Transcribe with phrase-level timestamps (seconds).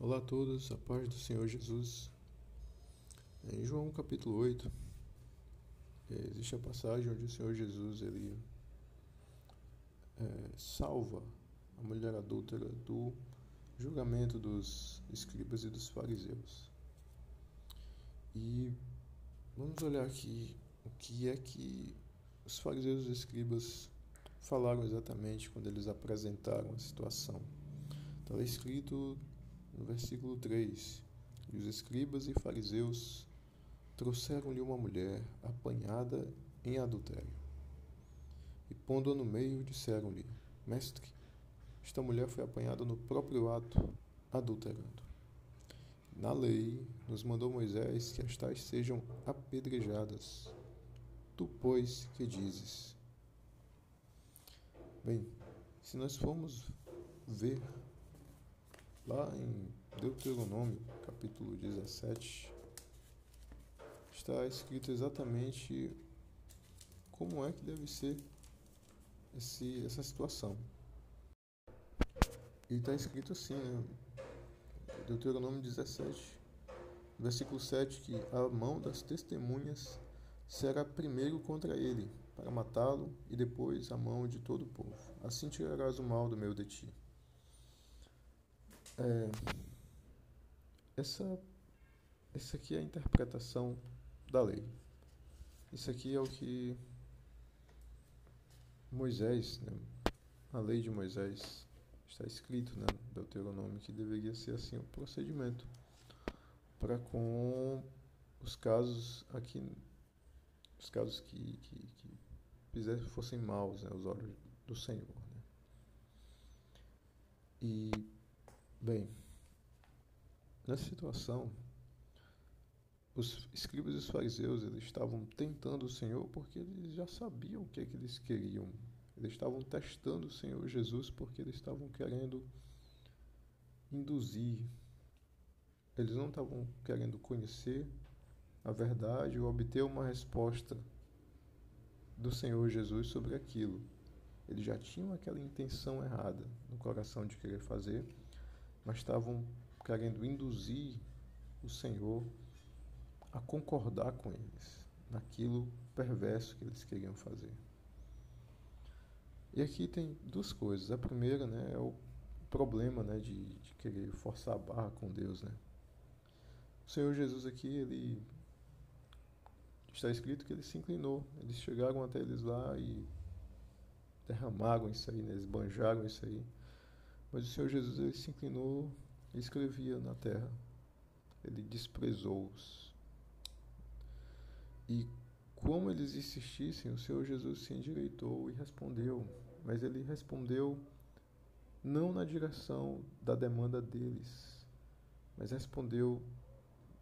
[0.00, 2.08] Olá a todos, a paz do Senhor Jesus.
[3.52, 4.70] Em João capítulo 8,
[6.12, 8.38] eh, existe a passagem onde o Senhor Jesus ele
[10.20, 11.20] é, salva
[11.76, 13.12] a mulher adúltera do
[13.76, 16.70] julgamento dos escribas e dos fariseus.
[18.36, 18.72] E
[19.56, 20.54] vamos olhar aqui
[20.84, 21.96] o que é que
[22.46, 23.90] os fariseus e os escribas
[24.42, 27.42] falaram exatamente quando eles apresentaram a situação.
[28.22, 29.18] Está escrito
[29.78, 31.02] no versículo 3:
[31.52, 33.26] E os escribas e fariseus
[33.96, 36.28] trouxeram-lhe uma mulher apanhada
[36.64, 37.38] em adultério.
[38.70, 40.26] E pondo-a no meio, disseram-lhe:
[40.66, 41.06] Mestre,
[41.82, 43.88] esta mulher foi apanhada no próprio ato,
[44.32, 45.02] adulterando.
[46.14, 50.52] Na lei, nos mandou Moisés que as tais sejam apedrejadas.
[51.36, 52.96] Tu, pois, que dizes?
[55.04, 55.24] Bem,
[55.80, 56.68] se nós formos
[57.26, 57.62] ver
[59.08, 59.72] Lá em
[60.02, 62.52] Deuteronômio, capítulo 17,
[64.12, 65.96] está escrito exatamente
[67.10, 68.18] como é que deve ser
[69.34, 70.58] esse, essa situação.
[72.68, 73.82] E está escrito assim, né?
[75.06, 76.38] Deuteronômio 17,
[77.18, 79.98] versículo 7, que a mão das testemunhas
[80.46, 84.94] será primeiro contra ele, para matá-lo, e depois a mão de todo o povo.
[85.24, 86.94] Assim tirarás o mal do meio de ti.
[88.98, 89.30] É,
[90.96, 91.40] essa,
[92.34, 93.78] essa aqui é a interpretação
[94.32, 94.66] da lei.
[95.72, 96.76] Isso aqui é o que
[98.90, 99.78] Moisés, né,
[100.52, 101.64] a lei de Moisés,
[102.08, 105.64] está escrito né, Deuteronômio que deveria ser assim o procedimento
[106.80, 107.80] para com
[108.40, 109.70] os casos aqui,
[110.76, 112.18] os casos que, que, que
[112.72, 114.34] fizessem, fossem maus né, aos olhos
[114.66, 115.06] do Senhor.
[115.06, 115.42] Né.
[117.62, 118.17] E
[118.80, 119.08] Bem,
[120.66, 121.50] nessa situação,
[123.14, 127.66] os escribas e os fariseus eles estavam tentando o Senhor porque eles já sabiam o
[127.66, 128.68] que, é que eles queriam.
[129.16, 132.46] Eles estavam testando o Senhor Jesus porque eles estavam querendo
[133.90, 134.60] induzir.
[135.96, 137.84] Eles não estavam querendo conhecer
[138.62, 140.78] a verdade ou obter uma resposta
[142.16, 143.82] do Senhor Jesus sobre aquilo.
[144.48, 148.06] Eles já tinham aquela intenção errada no coração de querer fazer
[148.84, 149.44] mas estavam
[149.84, 150.96] querendo induzir
[151.62, 152.24] o Senhor
[153.32, 157.52] a concordar com eles naquilo perverso que eles queriam fazer.
[159.52, 160.90] E aqui tem duas coisas.
[160.90, 161.94] A primeira né, é o
[162.50, 165.42] problema né, de, de querer forçar a barra com Deus.
[165.42, 165.50] Né?
[166.86, 168.22] O Senhor Jesus aqui, ele
[169.92, 171.26] está escrito que ele se inclinou.
[171.40, 173.06] Eles chegaram até eles lá e
[174.26, 175.32] derramaram isso aí, né?
[175.32, 176.44] eles banjaram isso aí.
[177.32, 178.90] Mas o Senhor Jesus ele se inclinou
[179.34, 180.50] e escrevia na terra.
[181.44, 182.94] Ele desprezou-os.
[184.88, 185.06] E
[185.54, 189.26] como eles insistissem, o Senhor Jesus se endireitou e respondeu.
[189.64, 190.78] Mas ele respondeu
[191.82, 194.66] não na direção da demanda deles,
[195.36, 196.22] mas respondeu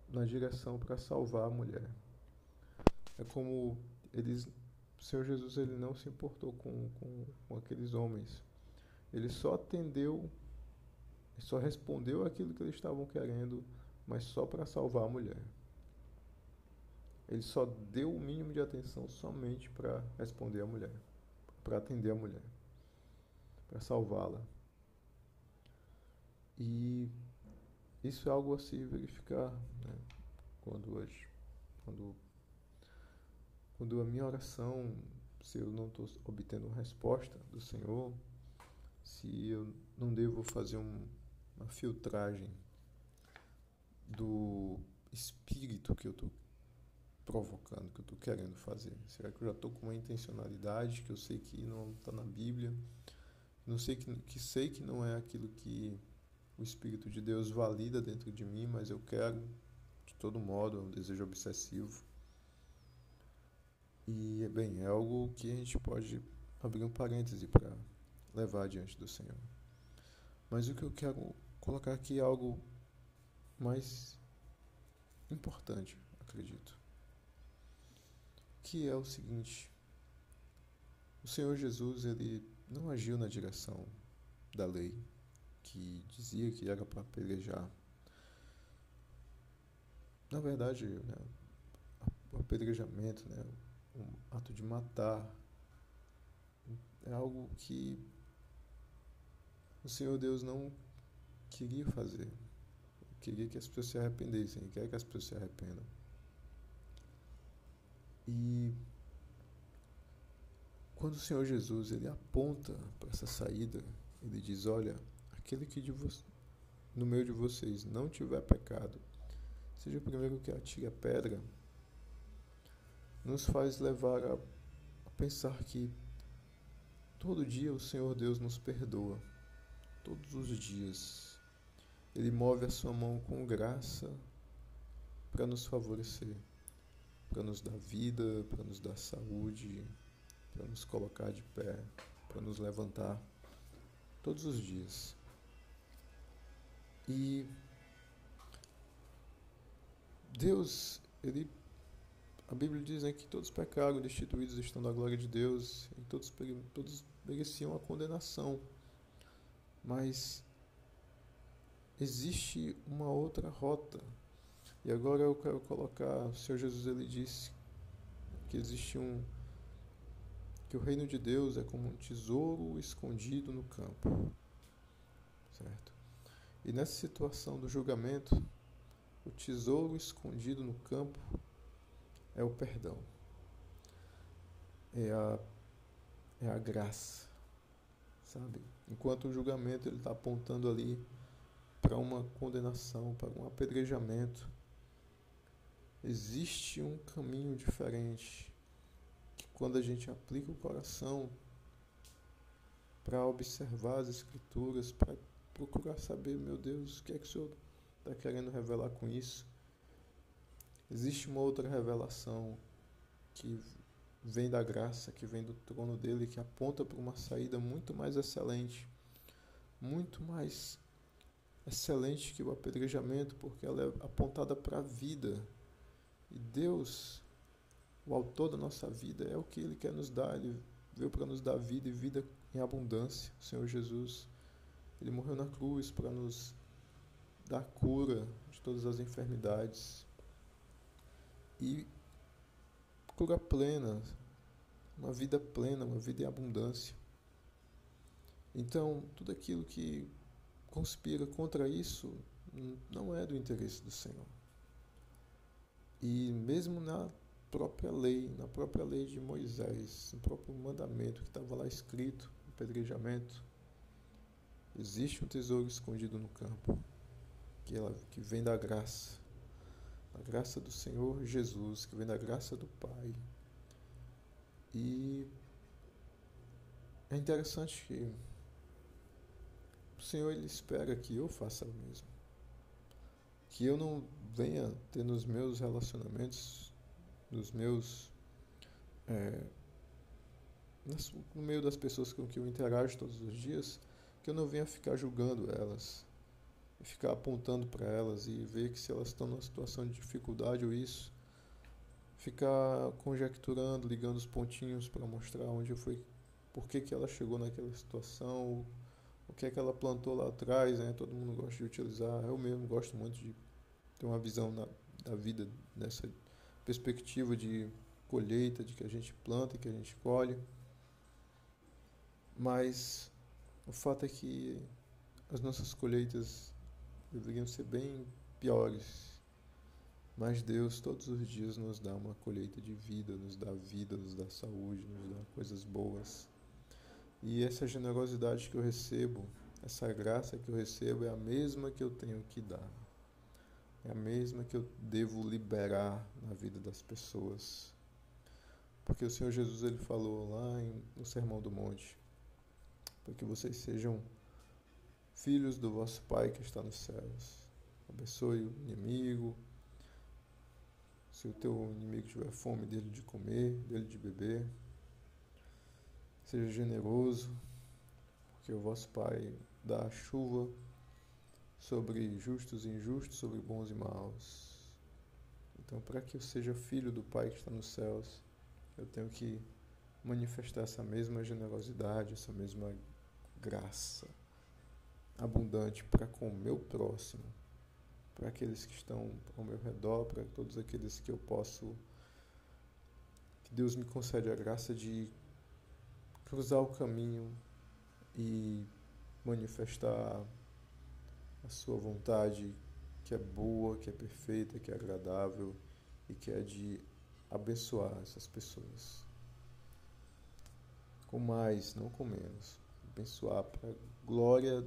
[0.09, 1.91] na direção para salvar a mulher.
[3.19, 3.79] É como
[4.13, 4.47] eles,
[4.99, 8.43] o Senhor Jesus ele não se importou com, com, com aqueles homens,
[9.17, 10.31] ele só atendeu,
[11.39, 13.65] só respondeu aquilo que eles estavam querendo,
[14.07, 15.43] mas só para salvar a mulher.
[17.27, 20.93] Ele só deu o mínimo de atenção somente para responder a mulher,
[21.65, 22.43] para atender a mulher,
[23.69, 24.43] para salvá-la.
[26.59, 27.11] E
[28.05, 29.99] isso é algo a se verificar né?
[30.61, 31.27] quando hoje,
[31.87, 32.15] quando,
[33.79, 34.95] quando a minha oração,
[35.41, 38.13] se eu não estou obtendo resposta do Senhor,
[39.07, 41.09] se eu não devo fazer um,
[41.57, 42.51] uma filtragem
[44.07, 44.79] do
[45.13, 46.31] espírito que eu estou
[47.25, 48.97] provocando, que eu estou querendo fazer.
[49.09, 52.25] Será que eu já estou com uma intencionalidade que eu sei que não está na
[52.25, 52.75] Bíblia?
[53.67, 55.99] Não sei que, que sei que não é aquilo que
[56.59, 59.43] o Espírito de Deus valida dentro de mim, mas eu quero
[60.05, 62.05] de todo modo, é um desejo obsessivo.
[64.07, 66.23] E, bem, é algo que a gente pode
[66.63, 67.77] abrir um parêntese para
[68.37, 69.41] levar diante do Senhor.
[70.51, 72.61] Mas o que eu quero colocar aqui é algo
[73.59, 74.19] mais
[75.31, 76.79] importante, acredito.
[78.63, 79.71] Que é o seguinte:
[81.25, 83.89] o Senhor Jesus ele não agiu na direção
[84.55, 84.95] da lei
[85.63, 87.69] que dizia que era para pelejar.
[90.31, 91.17] Na verdade, né,
[92.33, 93.45] o apedrejamento, né,
[93.95, 95.35] um ato de matar,
[97.05, 97.99] é algo que
[99.87, 100.73] o Senhor Deus não
[101.49, 102.29] queria fazer.
[103.21, 105.85] queria que as pessoas se arrependessem, quer que as pessoas se arrependam.
[108.29, 108.73] E
[110.95, 113.85] quando o Senhor Jesus ele aponta para essa saída,
[114.23, 114.97] ele diz: Olha,
[115.33, 115.83] aquele que
[116.95, 119.01] no meio de vocês não tiver pecado,
[119.79, 121.41] seja o primeiro que atire a pedra,
[123.25, 124.39] nos faz levar a
[125.17, 125.93] pensar que
[127.19, 129.21] todo dia o Senhor Deus nos perdoa,
[130.07, 131.37] todos os dias.
[132.15, 134.09] Ele move a sua mão com graça
[135.33, 136.37] para nos favorecer,
[137.29, 139.85] para nos dar vida, para nos dar saúde,
[140.55, 141.77] para nos colocar de pé,
[142.29, 143.21] para nos levantar
[144.23, 145.17] todos os dias.
[147.09, 147.45] E
[150.39, 151.51] Deus, ele
[152.47, 156.33] a Bíblia diz né, que todos pecaram, destituídos estão da glória de Deus, e todos,
[156.73, 158.61] todos mereciam a condenação.
[159.87, 160.45] Mas
[162.01, 164.03] existe uma outra rota.
[164.85, 167.53] E agora eu quero colocar, o Senhor Jesus ele disse
[168.51, 169.25] que existe um
[170.69, 174.33] que o reino de Deus é como um tesouro escondido no campo.
[175.53, 175.93] Certo?
[176.65, 178.43] E nessa situação do julgamento,
[179.25, 181.21] o tesouro escondido no campo
[182.35, 182.99] é o perdão.
[184.93, 185.39] É a,
[186.43, 187.29] é a graça.
[188.37, 188.61] Sabe?
[188.87, 191.03] Enquanto o julgamento ele está apontando ali
[191.81, 194.47] para uma condenação, para um apedrejamento,
[196.05, 198.53] existe um caminho diferente
[199.39, 201.31] que quando a gente aplica o coração
[203.03, 205.17] para observar as escrituras, para
[205.55, 207.51] procurar saber, meu Deus, o que é que o Senhor
[207.99, 209.47] está querendo revelar com isso?
[210.91, 212.59] Existe uma outra revelação
[213.33, 213.63] que
[214.27, 218.17] vem da graça, que vem do trono dele, que aponta para uma saída muito mais
[218.17, 218.89] excelente,
[219.81, 220.81] muito mais
[221.65, 225.41] excelente que o apedrejamento, porque ela é apontada para a vida.
[226.29, 227.23] E Deus,
[228.05, 230.61] o autor da nossa vida, é o que ele quer nos dar, ele
[230.93, 233.33] veio para nos dar vida e vida em abundância.
[233.41, 234.29] O Senhor Jesus
[235.01, 236.53] ele morreu na cruz para nos
[237.49, 240.05] dar cura de todas as enfermidades
[241.61, 241.87] e
[243.17, 244.01] cura plena,
[244.97, 246.95] uma vida plena, uma vida em abundância.
[248.55, 250.09] Então, tudo aquilo que
[250.69, 252.15] conspira contra isso
[252.91, 254.27] não é do interesse do Senhor.
[256.01, 257.11] E mesmo na
[257.51, 262.53] própria lei, na própria lei de Moisés, no próprio mandamento que estava lá escrito, o
[262.53, 263.43] pedrejamento,
[264.79, 266.79] Existe um tesouro escondido no campo,
[267.65, 269.19] que, ela, que vem da graça,
[270.19, 273.15] a graça do Senhor Jesus, que vem da graça do Pai.
[274.75, 275.29] E
[277.11, 278.13] é interessante que
[279.99, 282.09] o Senhor ele espera que eu faça o mesmo.
[283.51, 284.05] Que eu não
[284.35, 286.73] venha ter nos meus relacionamentos,
[287.31, 288.11] nos meus.
[289.09, 289.47] É,
[291.35, 293.81] no meio das pessoas com que eu interajo todos os dias,
[294.23, 296.06] que eu não venha ficar julgando elas,
[296.81, 300.73] ficar apontando para elas e ver que se elas estão numa situação de dificuldade ou
[300.73, 301.13] isso,
[302.17, 306.03] ficar conjecturando, ligando os pontinhos para mostrar onde foi,
[306.53, 308.67] por que, que ela chegou naquela situação,
[309.29, 310.93] o que é que ela plantou lá atrás, né?
[310.93, 313.35] Todo mundo gosta de utilizar, eu mesmo gosto muito de
[313.99, 314.67] ter uma visão na,
[315.05, 316.09] da vida nessa
[316.65, 317.69] perspectiva de
[318.09, 320.39] colheita, de que a gente planta e que a gente colhe.
[322.37, 323.11] Mas
[323.67, 324.61] o fato é que
[325.29, 326.53] as nossas colheitas
[327.13, 328.07] deveriam ser bem
[328.41, 329.17] piores.
[330.17, 334.15] Mas Deus todos os dias nos dá uma colheita de vida, nos dá vida, nos
[334.15, 336.27] dá saúde, nos dá coisas boas.
[337.23, 339.29] E essa generosidade que eu recebo,
[339.63, 342.71] essa graça que eu recebo é a mesma que eu tenho que dar.
[343.85, 347.75] É a mesma que eu devo liberar na vida das pessoas.
[348.85, 351.97] Porque o Senhor Jesus ele falou lá em, no Sermão do Monte:
[353.05, 354.01] para que vocês sejam
[355.17, 357.49] filhos do vosso Pai que está nos céus.
[357.89, 359.37] Abençoe o inimigo.
[361.11, 364.47] Se o teu inimigo tiver fome, dele de comer, dele de beber.
[366.25, 367.35] Seja generoso,
[368.31, 370.51] porque o vosso Pai dá a chuva
[371.59, 374.71] sobre justos e injustos, sobre bons e maus.
[375.59, 378.23] Então, para que eu seja filho do Pai que está nos céus,
[378.77, 379.41] eu tenho que
[380.05, 382.77] manifestar essa mesma generosidade, essa mesma
[383.41, 384.07] graça
[385.19, 387.25] abundante para com o meu próximo,
[388.15, 391.77] para aqueles que estão ao meu redor, para todos aqueles que eu posso.
[393.45, 395.11] Que Deus me concede a graça de
[396.25, 397.33] cruzar o caminho
[398.15, 398.67] e
[399.25, 400.25] manifestar
[401.45, 402.55] a sua vontade
[403.05, 405.55] que é boa, que é perfeita, que é agradável
[406.09, 406.81] e que é de
[407.31, 409.05] abençoar essas pessoas.
[411.07, 412.61] Com mais, não com menos.
[412.91, 414.67] Abençoar para a glória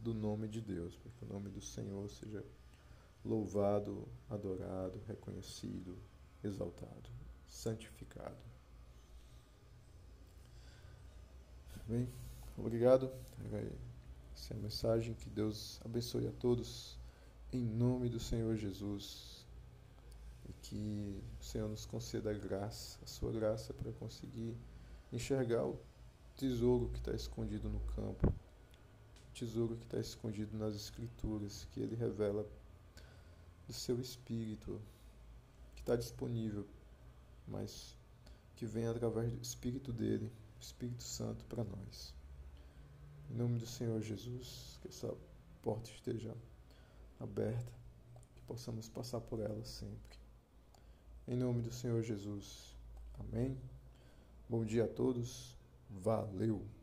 [0.00, 2.44] do nome de Deus, para que o nome do Senhor seja
[3.24, 5.96] louvado, adorado, reconhecido,
[6.42, 7.10] exaltado,
[7.46, 8.36] santificado.
[11.86, 12.08] Bem,
[12.56, 13.10] obrigado.
[14.34, 15.14] Essa é a mensagem.
[15.14, 16.96] Que Deus abençoe a todos.
[17.52, 19.44] Em nome do Senhor Jesus.
[20.48, 24.56] E que o Senhor nos conceda a graça, a sua graça, para conseguir
[25.12, 25.78] enxergar o
[26.36, 28.32] tesouro que está escondido no campo,
[29.32, 32.46] tesouro que está escondido nas Escrituras, que Ele revela
[33.66, 34.80] do seu Espírito,
[35.74, 36.66] que está disponível,
[37.46, 37.96] mas
[38.56, 42.14] que vem através do Espírito dele, Espírito Santo, para nós.
[43.30, 45.14] Em nome do Senhor Jesus, que essa
[45.62, 46.34] porta esteja
[47.18, 47.72] aberta,
[48.34, 50.18] que possamos passar por ela sempre.
[51.28, 52.74] Em nome do Senhor Jesus.
[53.18, 53.56] Amém.
[54.48, 55.56] Bom dia a todos.
[55.88, 56.79] Valeu!